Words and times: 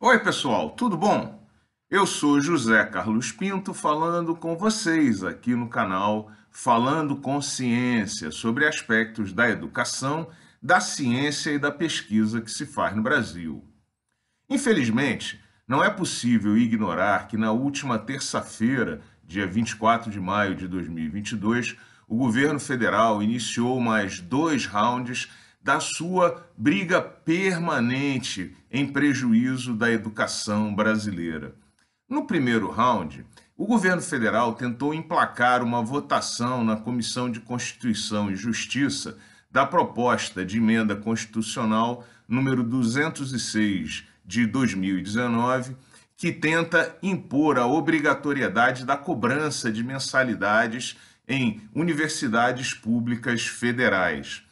Oi, 0.00 0.16
pessoal, 0.20 0.70
tudo 0.70 0.96
bom? 0.96 1.44
Eu 1.90 2.06
sou 2.06 2.40
José 2.40 2.84
Carlos 2.84 3.32
Pinto 3.32 3.74
falando 3.74 4.36
com 4.36 4.56
vocês 4.56 5.24
aqui 5.24 5.56
no 5.56 5.68
canal 5.68 6.30
Falando 6.52 7.16
com 7.16 7.42
Ciência 7.42 8.30
sobre 8.30 8.64
aspectos 8.64 9.32
da 9.32 9.50
educação, 9.50 10.28
da 10.62 10.78
ciência 10.78 11.50
e 11.50 11.58
da 11.58 11.72
pesquisa 11.72 12.40
que 12.40 12.48
se 12.48 12.64
faz 12.64 12.94
no 12.94 13.02
Brasil. 13.02 13.64
Infelizmente, 14.48 15.40
não 15.66 15.82
é 15.82 15.90
possível 15.90 16.56
ignorar 16.56 17.26
que 17.26 17.36
na 17.36 17.50
última 17.50 17.98
terça-feira, 17.98 19.00
dia 19.24 19.48
24 19.48 20.12
de 20.12 20.20
maio 20.20 20.54
de 20.54 20.68
2022, 20.68 21.76
o 22.06 22.16
governo 22.16 22.60
federal 22.60 23.20
iniciou 23.20 23.80
mais 23.80 24.20
dois 24.20 24.64
rounds 24.64 25.28
da 25.60 25.80
sua 25.80 26.46
briga 26.56 27.00
permanente 27.00 28.56
em 28.70 28.86
prejuízo 28.86 29.74
da 29.74 29.90
educação 29.90 30.74
brasileira. 30.74 31.54
No 32.08 32.26
primeiro 32.26 32.70
round, 32.70 33.24
o 33.56 33.66
governo 33.66 34.00
federal 34.00 34.54
tentou 34.54 34.94
emplacar 34.94 35.62
uma 35.62 35.82
votação 35.82 36.64
na 36.64 36.76
Comissão 36.76 37.30
de 37.30 37.40
Constituição 37.40 38.30
e 38.30 38.36
Justiça 38.36 39.18
da 39.50 39.66
proposta 39.66 40.44
de 40.44 40.58
emenda 40.58 40.94
constitucional 40.94 42.06
número 42.28 42.62
206 42.62 44.04
de 44.24 44.46
2019, 44.46 45.76
que 46.16 46.30
tenta 46.30 46.96
impor 47.02 47.58
a 47.58 47.66
obrigatoriedade 47.66 48.84
da 48.84 48.96
cobrança 48.96 49.72
de 49.72 49.82
mensalidades 49.82 50.96
em 51.26 51.60
universidades 51.74 52.74
públicas 52.74 53.46
federais. 53.46 54.42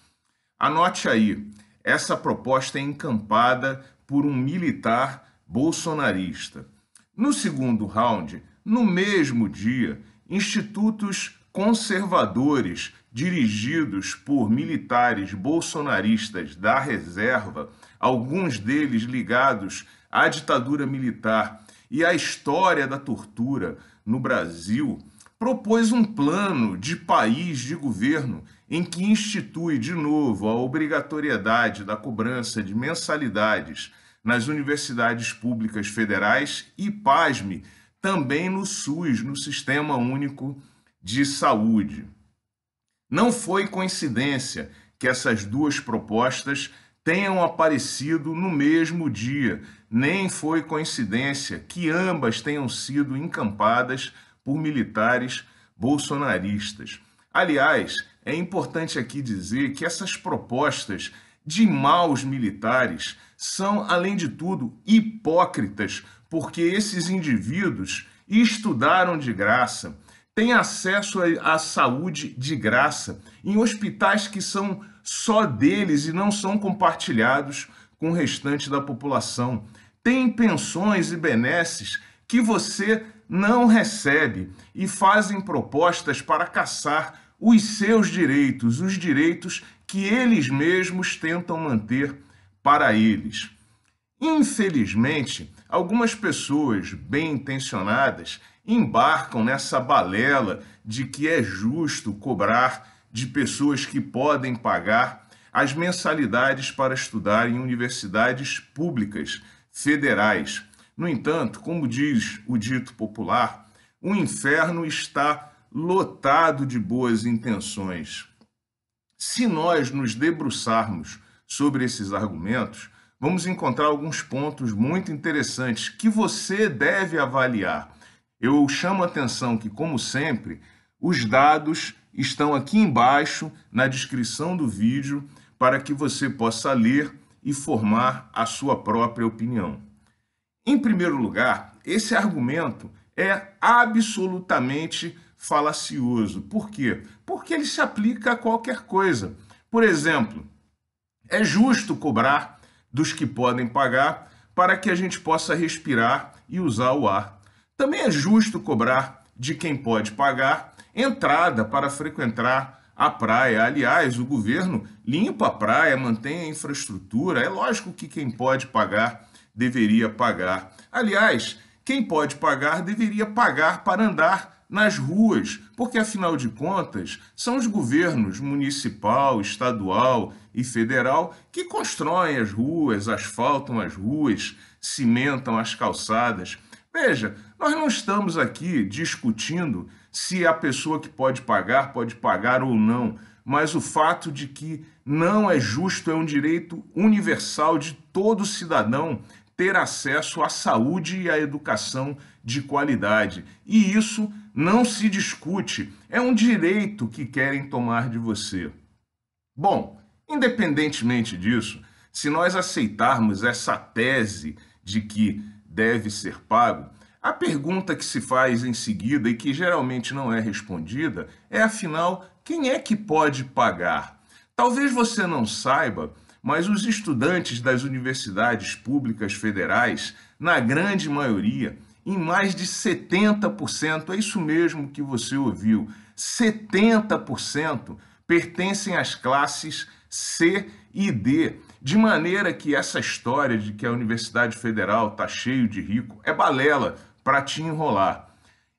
Anote 0.58 1.06
aí, 1.06 1.46
essa 1.84 2.16
proposta 2.16 2.78
é 2.78 2.82
encampada 2.82 3.84
por 4.06 4.24
um 4.24 4.34
militar 4.34 5.28
bolsonarista. 5.46 6.66
No 7.14 7.30
segundo 7.30 7.84
round, 7.84 8.42
no 8.64 8.82
mesmo 8.82 9.50
dia, 9.50 10.00
institutos 10.28 11.38
conservadores 11.52 12.94
dirigidos 13.12 14.14
por 14.14 14.50
militares 14.50 15.34
bolsonaristas 15.34 16.56
da 16.56 16.78
reserva, 16.78 17.70
alguns 18.00 18.58
deles 18.58 19.02
ligados 19.02 19.86
à 20.10 20.26
ditadura 20.26 20.86
militar 20.86 21.64
e 21.90 22.02
à 22.02 22.14
história 22.14 22.86
da 22.86 22.98
tortura 22.98 23.76
no 24.06 24.18
Brasil, 24.18 24.98
propôs 25.38 25.92
um 25.92 26.02
plano 26.02 26.76
de 26.76 26.96
país 26.96 27.58
de 27.58 27.74
governo 27.74 28.42
em 28.68 28.82
que 28.82 29.04
institui 29.04 29.78
de 29.78 29.92
novo 29.92 30.48
a 30.48 30.54
obrigatoriedade 30.54 31.84
da 31.84 31.96
cobrança 31.96 32.62
de 32.62 32.74
mensalidades 32.74 33.92
nas 34.24 34.48
universidades 34.48 35.32
públicas 35.32 35.86
federais 35.86 36.72
e, 36.76 36.90
pasme, 36.90 37.62
também 38.00 38.48
no 38.48 38.64
SUS, 38.64 39.22
no 39.22 39.36
Sistema 39.36 39.96
Único 39.96 40.60
de 41.02 41.24
Saúde. 41.24 42.08
Não 43.08 43.30
foi 43.30 43.68
coincidência 43.68 44.70
que 44.98 45.06
essas 45.06 45.44
duas 45.44 45.78
propostas 45.78 46.72
tenham 47.04 47.40
aparecido 47.40 48.34
no 48.34 48.50
mesmo 48.50 49.08
dia, 49.08 49.62
nem 49.88 50.28
foi 50.28 50.62
coincidência 50.64 51.60
que 51.60 51.88
ambas 51.88 52.40
tenham 52.40 52.68
sido 52.68 53.16
encampadas 53.16 54.12
por 54.46 54.56
militares 54.56 55.44
bolsonaristas. 55.76 57.00
Aliás, 57.34 57.92
é 58.24 58.32
importante 58.32 58.96
aqui 58.96 59.20
dizer 59.20 59.72
que 59.72 59.84
essas 59.84 60.16
propostas 60.16 61.12
de 61.44 61.66
maus 61.66 62.22
militares 62.22 63.16
são, 63.36 63.82
além 63.90 64.14
de 64.14 64.28
tudo, 64.28 64.72
hipócritas, 64.86 66.04
porque 66.30 66.60
esses 66.60 67.10
indivíduos 67.10 68.06
estudaram 68.28 69.18
de 69.18 69.32
graça, 69.32 69.98
têm 70.32 70.52
acesso 70.52 71.20
à 71.42 71.58
saúde 71.58 72.28
de 72.38 72.54
graça, 72.54 73.20
em 73.44 73.56
hospitais 73.56 74.28
que 74.28 74.40
são 74.40 74.80
só 75.02 75.44
deles 75.44 76.06
e 76.06 76.12
não 76.12 76.30
são 76.30 76.56
compartilhados 76.56 77.66
com 77.98 78.10
o 78.10 78.14
restante 78.14 78.70
da 78.70 78.80
população. 78.80 79.64
Têm 80.04 80.30
pensões 80.30 81.10
e 81.10 81.16
benesses 81.16 82.00
que 82.28 82.40
você 82.40 83.04
não 83.28 83.66
recebe 83.66 84.50
e 84.74 84.86
fazem 84.86 85.40
propostas 85.40 86.20
para 86.20 86.46
caçar 86.46 87.20
os 87.40 87.62
seus 87.78 88.08
direitos, 88.08 88.80
os 88.80 88.94
direitos 88.94 89.64
que 89.86 90.04
eles 90.04 90.48
mesmos 90.48 91.16
tentam 91.16 91.56
manter 91.58 92.16
para 92.62 92.94
eles. 92.94 93.50
Infelizmente, 94.20 95.52
algumas 95.68 96.14
pessoas 96.14 96.92
bem 96.92 97.32
intencionadas 97.32 98.40
embarcam 98.66 99.44
nessa 99.44 99.78
balela 99.78 100.62
de 100.84 101.04
que 101.04 101.28
é 101.28 101.42
justo 101.42 102.12
cobrar 102.14 102.96
de 103.12 103.26
pessoas 103.26 103.86
que 103.86 104.00
podem 104.00 104.56
pagar 104.56 105.26
as 105.52 105.72
mensalidades 105.72 106.70
para 106.70 106.94
estudar 106.94 107.48
em 107.48 107.58
universidades 107.58 108.58
públicas 108.58 109.42
federais. 109.70 110.62
No 110.96 111.06
entanto, 111.06 111.60
como 111.60 111.86
diz 111.86 112.40
o 112.46 112.56
dito 112.56 112.94
popular, 112.94 113.70
o 114.00 114.14
inferno 114.14 114.86
está 114.86 115.52
lotado 115.70 116.64
de 116.64 116.78
boas 116.78 117.26
intenções. 117.26 118.26
Se 119.18 119.46
nós 119.46 119.90
nos 119.90 120.14
debruçarmos 120.14 121.18
sobre 121.46 121.84
esses 121.84 122.14
argumentos, 122.14 122.88
vamos 123.20 123.46
encontrar 123.46 123.86
alguns 123.86 124.22
pontos 124.22 124.72
muito 124.72 125.12
interessantes 125.12 125.90
que 125.90 126.08
você 126.08 126.68
deve 126.68 127.18
avaliar. 127.18 127.94
Eu 128.40 128.66
chamo 128.68 129.02
a 129.02 129.06
atenção 129.06 129.58
que, 129.58 129.68
como 129.68 129.98
sempre, 129.98 130.60
os 130.98 131.26
dados 131.26 131.94
estão 132.12 132.54
aqui 132.54 132.78
embaixo 132.78 133.52
na 133.70 133.86
descrição 133.86 134.56
do 134.56 134.66
vídeo 134.66 135.28
para 135.58 135.78
que 135.80 135.92
você 135.92 136.30
possa 136.30 136.72
ler 136.72 137.14
e 137.42 137.52
formar 137.52 138.30
a 138.32 138.46
sua 138.46 138.82
própria 138.82 139.26
opinião. 139.26 139.85
Em 140.66 140.76
primeiro 140.76 141.16
lugar, 141.16 141.74
esse 141.84 142.16
argumento 142.16 142.90
é 143.16 143.52
absolutamente 143.60 145.16
falacioso. 145.36 146.42
Por 146.42 146.70
quê? 146.70 147.04
Porque 147.24 147.54
ele 147.54 147.64
se 147.64 147.80
aplica 147.80 148.32
a 148.32 148.36
qualquer 148.36 148.80
coisa. 148.80 149.36
Por 149.70 149.84
exemplo, 149.84 150.44
é 151.28 151.44
justo 151.44 151.94
cobrar 151.94 152.60
dos 152.92 153.12
que 153.12 153.24
podem 153.24 153.68
pagar 153.68 154.30
para 154.54 154.76
que 154.76 154.90
a 154.90 154.94
gente 154.94 155.20
possa 155.20 155.54
respirar 155.54 156.34
e 156.48 156.58
usar 156.58 156.92
o 156.92 157.08
ar. 157.08 157.40
Também 157.76 158.00
é 158.00 158.10
justo 158.10 158.58
cobrar 158.58 159.24
de 159.36 159.54
quem 159.54 159.76
pode 159.76 160.12
pagar 160.12 160.74
entrada 160.94 161.64
para 161.64 161.90
frequentar 161.90 162.82
a 162.96 163.10
praia. 163.10 163.62
Aliás, 163.64 164.18
o 164.18 164.24
governo 164.24 164.84
limpa 165.04 165.48
a 165.48 165.50
praia, 165.50 165.96
mantém 165.96 166.40
a 166.40 166.48
infraestrutura. 166.48 167.40
É 167.40 167.48
lógico 167.48 167.92
que 167.92 168.08
quem 168.08 168.30
pode 168.30 168.66
pagar 168.66 169.28
deveria 169.56 170.08
pagar. 170.08 170.76
Aliás, 170.92 171.58
quem 171.84 172.02
pode 172.02 172.36
pagar 172.36 172.82
deveria 172.82 173.24
pagar 173.24 173.82
para 173.82 174.04
andar 174.04 174.56
nas 174.68 174.98
ruas, 174.98 175.60
porque 175.76 175.98
afinal 175.98 176.36
de 176.36 176.48
contas 176.48 177.20
são 177.34 177.56
os 177.56 177.66
governos 177.66 178.40
municipal, 178.40 179.40
estadual 179.40 180.32
e 180.52 180.64
federal 180.64 181.34
que 181.52 181.64
constroem 181.64 182.36
as 182.36 182.50
ruas, 182.50 183.08
asfaltam 183.08 183.80
as 183.80 183.94
ruas, 183.94 184.56
cimentam 184.80 185.56
as 185.56 185.74
calçadas. 185.74 186.58
Veja, 186.92 187.36
nós 187.58 187.72
não 187.72 187.86
estamos 187.86 188.36
aqui 188.36 188.84
discutindo 188.84 189.88
se 190.10 190.46
a 190.46 190.52
pessoa 190.52 191.00
que 191.00 191.08
pode 191.08 191.42
pagar 191.42 191.92
pode 191.92 192.16
pagar 192.16 192.62
ou 192.62 192.74
não, 192.74 193.18
mas 193.44 193.74
o 193.74 193.80
fato 193.80 194.32
de 194.32 194.48
que 194.48 194.84
não 195.04 195.48
é 195.48 195.60
justo, 195.60 196.10
é 196.10 196.14
um 196.14 196.24
direito 196.24 196.82
universal 196.94 197.78
de 197.78 197.92
todo 198.12 198.44
cidadão 198.44 199.20
ter 199.56 199.74
acesso 199.76 200.42
à 200.42 200.48
saúde 200.48 201.22
e 201.22 201.30
à 201.30 201.38
educação 201.38 202.16
de 202.44 202.62
qualidade. 202.62 203.44
E 203.64 203.92
isso 203.96 204.32
não 204.54 204.84
se 204.84 205.08
discute, 205.08 205.92
é 206.08 206.20
um 206.20 206.34
direito 206.34 207.08
que 207.08 207.26
querem 207.26 207.68
tomar 207.68 208.08
de 208.08 208.18
você. 208.18 208.70
Bom, 209.56 210.00
independentemente 210.28 211.36
disso, 211.36 211.80
se 212.12 212.30
nós 212.30 212.54
aceitarmos 212.54 213.44
essa 213.44 213.76
tese 213.76 214.56
de 214.82 215.00
que 215.00 215.42
deve 215.64 216.10
ser 216.10 216.40
pago, 216.40 216.90
a 217.20 217.32
pergunta 217.32 217.96
que 217.96 218.04
se 218.04 218.20
faz 218.20 218.64
em 218.64 218.72
seguida 218.72 219.28
e 219.28 219.34
que 219.34 219.52
geralmente 219.52 220.14
não 220.14 220.32
é 220.32 220.40
respondida 220.40 221.28
é, 221.50 221.60
afinal, 221.60 222.26
quem 222.44 222.70
é 222.70 222.78
que 222.78 222.94
pode 222.94 223.44
pagar? 223.44 224.22
Talvez 224.54 224.92
você 224.92 225.26
não 225.26 225.44
saiba, 225.44 226.14
mas 226.46 226.68
os 226.68 226.86
estudantes 226.86 227.60
das 227.60 227.82
universidades 227.82 228.76
públicas 228.76 229.34
federais, 229.34 230.14
na 230.38 230.60
grande 230.60 231.08
maioria, 231.08 231.76
em 232.06 232.16
mais 232.16 232.54
de 232.54 232.64
70%, 232.64 234.10
é 234.10 234.16
isso 234.16 234.40
mesmo 234.40 234.88
que 234.90 235.02
você 235.02 235.36
ouviu, 235.36 235.90
70% 236.16 237.96
pertencem 238.28 238.96
às 238.96 239.12
classes 239.12 239.88
C 240.08 240.70
e 240.94 241.10
D, 241.10 241.56
de 241.82 241.98
maneira 241.98 242.52
que 242.52 242.76
essa 242.76 243.00
história 243.00 243.58
de 243.58 243.72
que 243.72 243.84
a 243.84 243.90
Universidade 243.90 244.56
Federal 244.56 245.08
está 245.08 245.26
cheio 245.26 245.66
de 245.66 245.80
rico 245.80 246.20
é 246.22 246.32
balela 246.32 246.94
para 247.24 247.42
te 247.42 247.60
enrolar. 247.60 248.28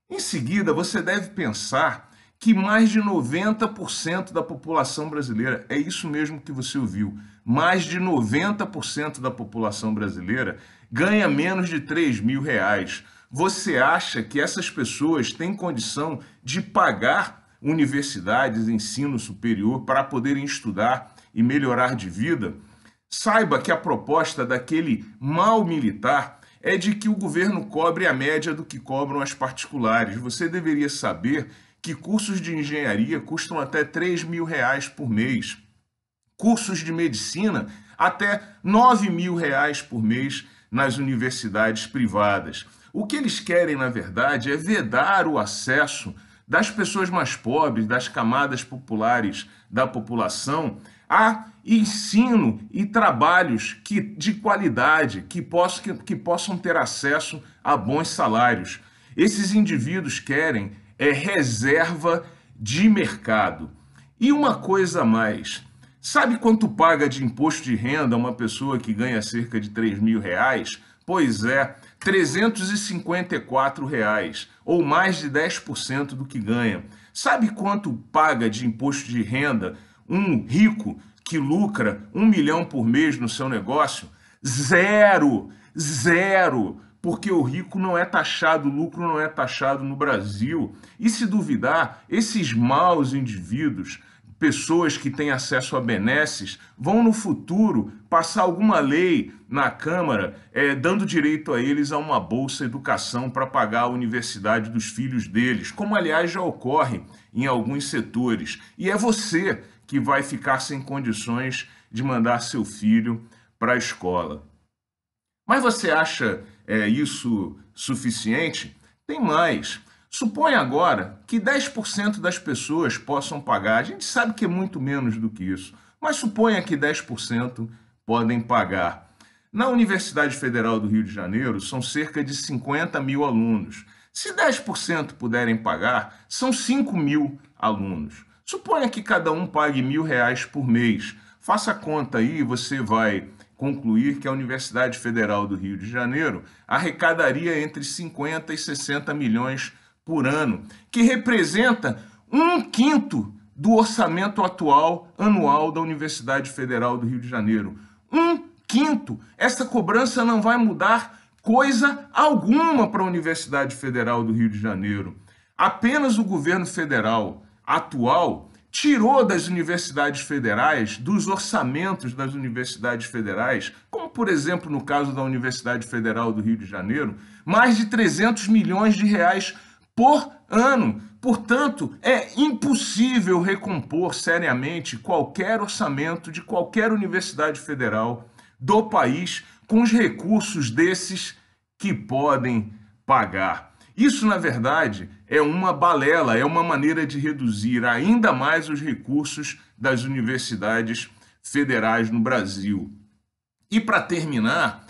Em 0.10 0.20
seguida, 0.22 0.72
você 0.72 1.02
deve 1.02 1.32
pensar 1.32 2.16
que 2.40 2.54
mais 2.54 2.90
de 2.90 3.02
90% 3.02 4.32
da 4.32 4.44
população 4.44 5.10
brasileira, 5.10 5.66
é 5.70 5.78
isso 5.78 6.08
mesmo 6.08 6.40
que 6.40 6.52
você 6.52 6.78
ouviu, 6.78 7.18
mais 7.44 7.84
de 7.84 8.00
90% 8.00 9.20
da 9.20 9.32
população 9.32 9.94
brasileira 9.94 10.58
ganha 10.92 11.28
menos 11.28 11.70
de 11.70 11.80
3 11.80 12.20
mil 12.20 12.42
reais. 12.42 13.04
Você 13.30 13.78
acha 13.78 14.22
que 14.24 14.40
essas 14.40 14.70
pessoas 14.70 15.32
têm 15.32 15.54
condição 15.54 16.20
de 16.44 16.62
pagar 16.62 17.46
universidades, 17.62 18.70
ensino 18.70 19.18
superior 19.18 19.82
para 19.82 20.04
poderem 20.04 20.46
estudar 20.46 21.14
e 21.34 21.42
melhorar 21.42 21.96
de 21.96 22.10
vida? 22.10 22.56
Saiba 23.10 23.60
que 23.60 23.72
a 23.72 23.78
proposta 23.78 24.46
daquele 24.46 25.06
mal 25.20 25.66
militar 25.66 26.40
é 26.62 26.78
de 26.78 26.96
que 26.96 27.10
o 27.10 27.16
governo 27.16 27.66
cobre 27.66 28.06
a 28.06 28.14
média 28.14 28.54
do 28.54 28.66
que 28.66 28.80
cobram 28.80 29.22
as 29.22 29.34
particulares. 29.34 30.18
Você 30.18 30.50
deveria 30.50 30.90
saber 30.90 31.50
que 31.82 31.96
cursos 31.96 32.42
de 32.42 32.56
engenharia 32.56 33.20
custam 33.20 33.60
até 33.60 33.84
3 33.84 34.24
mil 34.24 34.44
reais 34.44 34.88
por 34.88 35.10
mês. 35.10 35.58
Cursos 36.36 36.80
de 36.80 36.92
medicina, 36.92 37.68
até 37.98 38.42
9 38.64 39.10
mil 39.10 39.36
reais 39.36 39.82
por 39.82 40.02
mês 40.04 40.46
nas 40.70 40.98
universidades 40.98 41.88
privadas. 41.88 42.66
O 42.94 43.06
que 43.06 43.16
eles 43.16 43.40
querem, 43.40 43.76
na 43.76 43.90
verdade, 43.90 44.52
é 44.52 44.58
vedar 44.58 45.28
o 45.28 45.38
acesso 45.38 46.14
das 46.48 46.70
pessoas 46.72 47.10
mais 47.10 47.36
pobres, 47.36 47.86
das 47.86 48.08
camadas 48.08 48.64
populares 48.64 49.50
da 49.70 49.86
população, 49.86 50.78
a 51.10 51.46
ensino 51.66 52.62
e 52.72 52.86
trabalhos 52.86 53.74
que, 53.84 54.00
de 54.02 54.36
qualidade 54.36 55.26
que, 55.28 55.42
que, 55.42 55.94
que 56.06 56.16
possam 56.16 56.58
ter 56.58 56.78
acesso 56.78 57.42
a 57.64 57.76
bons 57.76 58.08
salários. 58.08 58.80
Esses 59.16 59.54
indivíduos 59.54 60.20
querem 60.20 60.72
é 60.98 61.12
reserva 61.12 62.26
de 62.56 62.90
mercado. 62.90 63.70
E 64.20 64.32
uma 64.32 64.56
coisa 64.56 65.02
a 65.02 65.06
mais, 65.06 65.64
sabe 66.02 66.38
quanto 66.38 66.68
paga 66.68 67.08
de 67.08 67.24
imposto 67.24 67.64
de 67.64 67.76
renda 67.76 68.18
uma 68.18 68.34
pessoa 68.34 68.80
que 68.80 68.94
ganha 68.94 69.22
cerca 69.22 69.60
de 69.60 69.70
3 69.70 70.00
mil 70.00 70.20
reais? 70.20 70.82
Pois 71.06 71.44
é, 71.44 71.76
354 72.00 73.86
reais, 73.86 74.50
ou 74.66 74.84
mais 74.84 75.18
de 75.18 75.30
10% 75.30 76.08
do 76.08 76.26
que 76.26 76.40
ganha. 76.40 76.84
Sabe 77.14 77.50
quanto 77.50 77.94
paga 78.12 78.50
de 78.50 78.66
imposto 78.66 79.10
de 79.10 79.22
renda 79.22 79.78
um 80.10 80.46
rico 80.46 81.00
que 81.24 81.38
lucra 81.38 82.02
um 82.14 82.26
milhão 82.26 82.66
por 82.66 82.86
mês 82.86 83.18
no 83.18 83.30
seu 83.30 83.48
negócio? 83.48 84.10
Zero! 84.46 85.50
Zero! 85.78 86.82
Porque 87.02 87.32
o 87.32 87.42
rico 87.42 87.80
não 87.80 87.98
é 87.98 88.04
taxado, 88.04 88.70
o 88.70 88.72
lucro 88.72 89.02
não 89.02 89.20
é 89.20 89.28
taxado 89.28 89.84
no 89.84 89.96
Brasil. 89.96 90.76
E 91.00 91.10
se 91.10 91.26
duvidar, 91.26 92.04
esses 92.10 92.54
maus 92.54 93.14
indivíduos, 93.14 94.00
pessoas 94.40 94.98
que 94.98 95.10
têm 95.10 95.32
acesso 95.32 95.76
a 95.76 95.82
benesses, 95.82 96.60
vão 96.78 97.04
no 97.04 97.14
futuro 97.14 97.92
passar 98.10 98.44
alguma 98.44 98.80
lei 98.80 99.34
na 99.50 99.72
Câmara 99.72 100.36
é, 100.52 100.76
dando 100.76 101.06
direito 101.06 101.54
a 101.54 101.62
eles 101.62 101.92
a 101.92 101.98
uma 101.98 102.20
bolsa 102.20 102.66
educação 102.66 103.30
para 103.30 103.48
pagar 103.48 103.82
a 103.82 103.88
universidade 103.88 104.70
dos 104.70 104.86
filhos 104.86 105.28
deles, 105.28 105.72
como 105.72 105.96
aliás 105.96 106.32
já 106.32 106.42
ocorre 106.42 107.02
em 107.34 107.46
alguns 107.46 107.90
setores. 107.90 108.60
E 108.78 108.90
é 108.90 108.98
você 108.98 109.64
que 109.86 110.00
vai 110.00 110.22
ficar 110.22 110.60
sem 110.60 110.82
condições 110.82 111.68
de 111.92 112.04
mandar 112.04 112.40
seu 112.40 112.66
filho 112.66 113.26
para 113.58 113.74
a 113.74 113.78
escola. 113.78 114.44
Mas 115.48 115.64
você 115.64 115.90
acha 115.90 116.44
é, 116.68 116.90
isso 116.90 117.58
suficiente? 117.74 118.76
Tem 119.08 119.20
mais. 119.22 119.80
Supõe 120.10 120.54
agora 120.54 121.22
que 121.26 121.40
10% 121.40 122.20
das 122.20 122.38
pessoas 122.38 122.98
possam 122.98 123.40
pagar. 123.40 123.78
A 123.78 123.84
gente 123.84 124.04
sabe 124.04 124.34
que 124.34 124.44
é 124.44 124.48
muito 124.48 124.82
menos 124.82 125.18
do 125.18 125.30
que 125.30 125.46
isso, 125.46 125.74
mas 126.02 126.18
suponha 126.18 126.62
que 126.62 126.76
10% 126.76 127.70
podem 128.06 128.42
pagar. 128.42 129.08
Na 129.52 129.70
Universidade 129.70 130.36
Federal 130.36 130.80
do 130.80 130.88
Rio 130.90 131.04
de 131.04 131.12
Janeiro, 131.12 131.62
são 131.62 131.82
cerca 131.82 132.22
de 132.22 132.36
50 132.36 133.02
mil 133.02 133.24
alunos. 133.24 133.86
Se 134.12 134.34
10% 134.34 135.14
puderem 135.14 135.56
pagar, 135.56 136.26
são 136.28 136.52
5 136.52 136.98
mil 136.98 137.40
alunos. 137.58 138.26
Suponha 138.46 138.90
que 138.90 139.02
cada 139.02 139.32
um 139.32 139.48
pague 139.48 139.82
mil 139.82 140.04
reais 140.04 140.44
por 140.44 140.68
mês. 140.68 141.16
Faça 141.40 141.72
a 141.72 141.76
conta 141.76 142.18
aí, 142.18 142.44
você 142.44 142.82
vai 142.82 143.30
concluir 143.58 144.20
que 144.20 144.28
a 144.28 144.32
Universidade 144.32 145.00
Federal 145.00 145.48
do 145.48 145.56
Rio 145.56 145.76
de 145.76 145.90
Janeiro 145.90 146.44
arrecadaria 146.68 147.60
entre 147.60 147.84
50 147.84 148.54
e 148.54 148.58
60 148.58 149.14
milhões 149.16 149.74
por 150.06 150.28
ano, 150.28 150.62
que 150.92 151.02
representa 151.02 152.00
um 152.32 152.62
quinto 152.62 153.34
do 153.56 153.74
orçamento 153.74 154.44
atual 154.44 155.12
anual 155.18 155.72
da 155.72 155.82
Universidade 155.82 156.52
Federal 156.52 156.98
do 156.98 157.08
Rio 157.08 157.20
de 157.20 157.28
Janeiro. 157.28 157.78
Um 158.12 158.44
quinto. 158.68 159.20
Essa 159.38 159.66
cobrança 159.66 160.24
não 160.24 160.42
vai 160.42 160.58
mudar 160.58 161.20
coisa 161.42 162.08
alguma 162.14 162.90
para 162.90 163.02
a 163.02 163.08
Universidade 163.08 163.76
Federal 163.76 164.24
do 164.24 164.34
Rio 164.34 164.50
de 164.50 164.60
Janeiro. 164.60 165.18
Apenas 165.58 166.20
o 166.20 166.24
governo 166.24 166.68
federal 166.68 167.44
atual 167.66 168.47
tirou 168.72 169.26
das 169.26 169.48
universidades 169.48 170.22
federais, 170.22 170.98
dos 170.98 171.28
orçamentos 171.28 172.14
das 172.14 172.34
universidades 172.34 173.08
federais, 173.08 173.72
como 173.90 174.10
por 174.10 174.30
exemplo 174.30 174.70
no 174.70 174.84
caso 174.84 175.14
da 175.14 175.24
Universidade 175.24 175.88
Federal 175.88 176.32
do 176.32 176.42
Rio 176.42 176.58
de 176.58 176.66
Janeiro, 176.66 177.16
mais 177.46 177.78
de 177.78 177.86
300 177.86 178.48
milhões 178.48 178.96
de 178.96 179.06
reais 179.06 179.56
por 179.96 180.32
ano. 180.50 181.02
Portanto, 181.20 181.96
é 182.02 182.40
impossível 182.40 183.42
recompor 183.42 184.14
seriamente 184.14 184.98
qualquer 184.98 185.60
orçamento 185.60 186.32
de 186.32 186.42
qualquer 186.42 186.92
universidade 186.92 187.60
federal 187.60 188.30
do 188.60 188.84
país 188.84 189.44
com 189.66 189.82
os 189.82 189.92
recursos 189.92 190.70
desses 190.70 191.36
que 191.78 191.94
podem 191.94 192.74
pagar. 193.06 193.67
Isso, 193.98 194.28
na 194.28 194.38
verdade, 194.38 195.10
é 195.28 195.42
uma 195.42 195.74
balela, 195.74 196.38
é 196.38 196.46
uma 196.46 196.62
maneira 196.62 197.04
de 197.08 197.18
reduzir 197.18 197.84
ainda 197.84 198.32
mais 198.32 198.70
os 198.70 198.80
recursos 198.80 199.60
das 199.76 200.04
universidades 200.04 201.10
federais 201.42 202.12
no 202.12 202.20
Brasil. 202.20 202.94
E 203.72 203.80
para 203.80 204.00
terminar, 204.00 204.86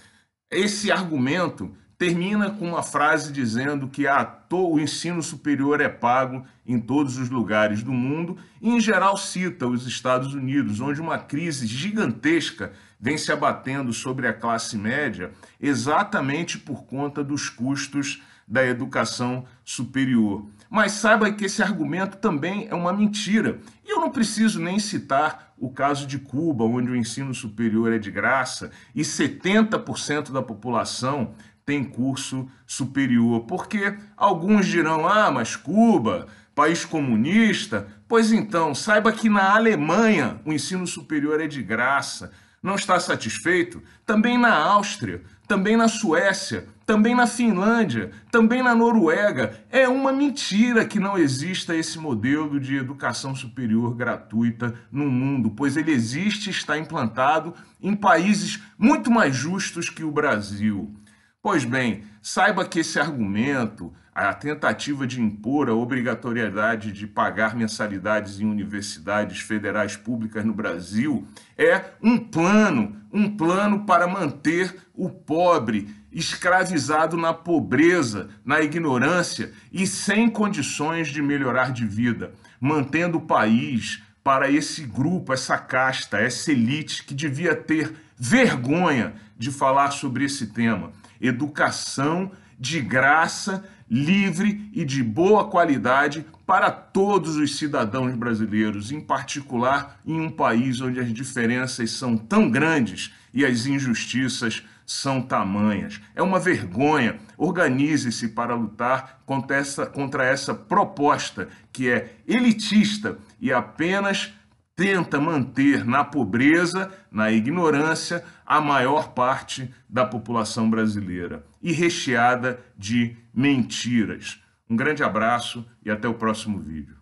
esse 0.52 0.92
argumento 0.92 1.74
termina 1.98 2.52
com 2.52 2.68
uma 2.68 2.84
frase 2.84 3.32
dizendo 3.32 3.88
que 3.88 4.06
ah, 4.06 4.40
o 4.52 4.78
ensino 4.78 5.24
superior 5.24 5.80
é 5.80 5.88
pago 5.88 6.46
em 6.66 6.78
todos 6.78 7.18
os 7.18 7.30
lugares 7.30 7.82
do 7.82 7.94
mundo, 7.94 8.38
e 8.62 8.70
em 8.70 8.80
geral 8.80 9.16
cita 9.16 9.66
os 9.66 9.88
Estados 9.88 10.34
Unidos, 10.34 10.82
onde 10.82 11.00
uma 11.00 11.18
crise 11.18 11.66
gigantesca 11.66 12.74
vem 13.00 13.18
se 13.18 13.32
abatendo 13.32 13.94
sobre 13.94 14.28
a 14.28 14.34
classe 14.34 14.78
média 14.78 15.32
exatamente 15.62 16.60
por 16.60 16.84
conta 16.84 17.24
dos 17.24 17.50
custos 17.50 18.22
da 18.48 18.66
educação 18.66 19.46
superior. 19.66 20.48
Mas 20.70 20.94
saiba 20.94 21.32
que 21.32 21.46
esse 21.46 21.62
argumento 21.62 22.18
também 22.18 22.68
é 22.70 22.76
uma 22.76 22.94
mentira. 22.94 23.60
E 23.86 23.92
eu 23.92 24.00
não 24.00 24.10
preciso 24.10 24.60
nem 24.60 24.80
citar 24.80 25.54
o 25.58 25.70
caso 25.70 26.06
de 26.06 26.20
Cuba, 26.20 26.64
onde 26.64 26.92
o 26.92 26.96
ensino 26.96 27.34
superior 27.34 27.92
é 27.92 27.98
de 27.98 28.12
graça 28.12 28.72
e 28.94 29.02
70% 29.02 30.32
da 30.32 30.42
população 30.42 31.34
tem 31.66 31.84
curso 31.84 32.50
superior. 32.66 33.42
Porque 33.42 33.98
alguns 34.16 34.66
dirão: 34.68 35.08
ah, 35.08 35.32
mas 35.32 35.56
Cuba, 35.56 36.28
país 36.56 36.86
comunista. 36.86 37.88
Pois 38.08 38.32
então, 38.32 38.74
saiba 38.74 39.12
que 39.12 39.30
na 39.30 39.54
Alemanha 39.54 40.40
o 40.46 40.54
ensino 40.54 40.88
superior 40.88 41.42
é 41.42 41.48
de 41.48 41.62
graça. 41.62 42.32
Não 42.64 42.76
está 42.76 43.00
satisfeito? 43.00 43.82
Também 44.06 44.38
na 44.38 44.56
Áustria, 44.56 45.22
também 45.48 45.78
na 45.78 45.88
Suécia, 45.88 46.68
também 46.86 47.16
na 47.16 47.26
Finlândia, 47.26 48.12
também 48.30 48.62
na 48.62 48.76
Noruega. 48.76 49.58
É 49.70 49.88
uma 49.88 50.12
mentira 50.12 50.86
que 50.86 51.00
não 51.00 51.18
exista 51.18 51.76
esse 51.76 51.98
modelo 51.98 52.60
de 52.60 52.76
educação 52.76 53.34
superior 53.34 53.96
gratuita 53.96 54.76
no 54.92 55.10
mundo, 55.10 55.50
pois 55.52 55.78
ele 55.78 55.92
existe 55.92 56.48
e 56.48 56.52
está 56.52 56.78
implantado 56.78 57.54
em 57.82 57.96
países 57.96 58.62
muito 58.78 59.10
mais 59.10 59.36
justos 59.36 59.90
que 59.90 60.04
o 60.04 60.12
Brasil. 60.12 60.94
Pois 61.42 61.64
bem, 61.64 62.04
saiba 62.22 62.66
que 62.66 62.80
esse 62.80 63.00
argumento, 63.00 63.94
a 64.26 64.34
tentativa 64.34 65.06
de 65.06 65.22
impor 65.22 65.70
a 65.70 65.76
obrigatoriedade 65.76 66.92
de 66.92 67.06
pagar 67.06 67.56
mensalidades 67.56 68.40
em 68.40 68.46
universidades 68.46 69.42
federais 69.42 69.96
públicas 69.96 70.44
no 70.44 70.56
Brasil, 70.56 71.28
é 71.56 71.92
um 72.02 72.18
plano, 72.18 73.00
um 73.14 73.30
plano 73.38 73.86
para 73.86 74.08
manter 74.08 74.76
o 74.96 75.08
pobre 75.08 75.96
escravizado 76.12 77.16
na 77.16 77.32
pobreza, 77.32 78.30
na 78.44 78.60
ignorância 78.60 79.54
e 79.72 79.86
sem 79.86 80.28
condições 80.28 81.10
de 81.10 81.22
melhorar 81.22 81.72
de 81.72 81.86
vida, 81.86 82.34
mantendo 82.60 83.20
o 83.20 83.28
país 83.28 84.02
para 84.24 84.50
esse 84.50 84.82
grupo, 84.82 85.32
essa 85.32 85.60
casta, 85.60 86.18
essa 86.18 86.52
elite 86.52 87.04
que 87.04 87.14
devia 87.14 87.56
ter 87.56 87.94
vergonha 88.18 89.14
de 89.38 89.52
falar 89.52 89.92
sobre 89.92 90.26
esse 90.26 90.48
tema. 90.48 90.92
Educação 91.22 92.32
de 92.60 92.82
graça, 92.82 93.64
livre 93.90 94.70
e 94.74 94.84
de 94.84 95.02
boa 95.04 95.46
qualidade 95.46 96.26
para 96.46 96.72
todos 96.72 97.36
os 97.36 97.58
cidadãos 97.58 98.16
brasileiros, 98.16 98.92
em 98.92 99.02
particular 99.02 100.00
em 100.06 100.20
um 100.20 100.30
país 100.30 100.82
onde 100.82 101.00
as 101.00 101.14
diferenças 101.14 101.92
são 101.92 102.18
tão 102.18 102.50
grandes 102.50 103.14
e 103.34 103.46
as 103.46 103.66
injustiças 103.66 104.64
são 104.86 105.22
tamanhas. 105.22 106.00
É 106.16 106.24
uma 106.24 106.40
vergonha. 106.40 107.20
Organize-se 107.38 108.30
para 108.30 108.56
lutar 108.56 109.22
contra 109.26 109.58
essa, 109.58 109.86
contra 109.86 110.26
essa 110.26 110.56
proposta 110.56 111.50
que 111.74 111.90
é 111.90 112.16
elitista 112.26 113.18
e 113.40 113.52
apenas 113.52 114.34
tenta 114.78 115.20
manter 115.20 115.84
na 115.84 116.04
pobreza, 116.04 116.92
na 117.12 117.32
ignorância, 117.32 118.24
a 118.46 118.62
maior 118.62 119.10
parte 119.10 119.74
da 119.90 120.06
população 120.06 120.70
brasileira 120.70 121.44
e 121.64 121.74
recheada 121.74 122.60
de 122.78 123.18
mentiras. 123.34 124.40
Um 124.70 124.76
grande 124.76 125.04
abraço 125.04 125.66
e 125.84 125.90
até 125.90 126.08
o 126.08 126.14
próximo 126.14 126.60
vídeo. 126.60 126.97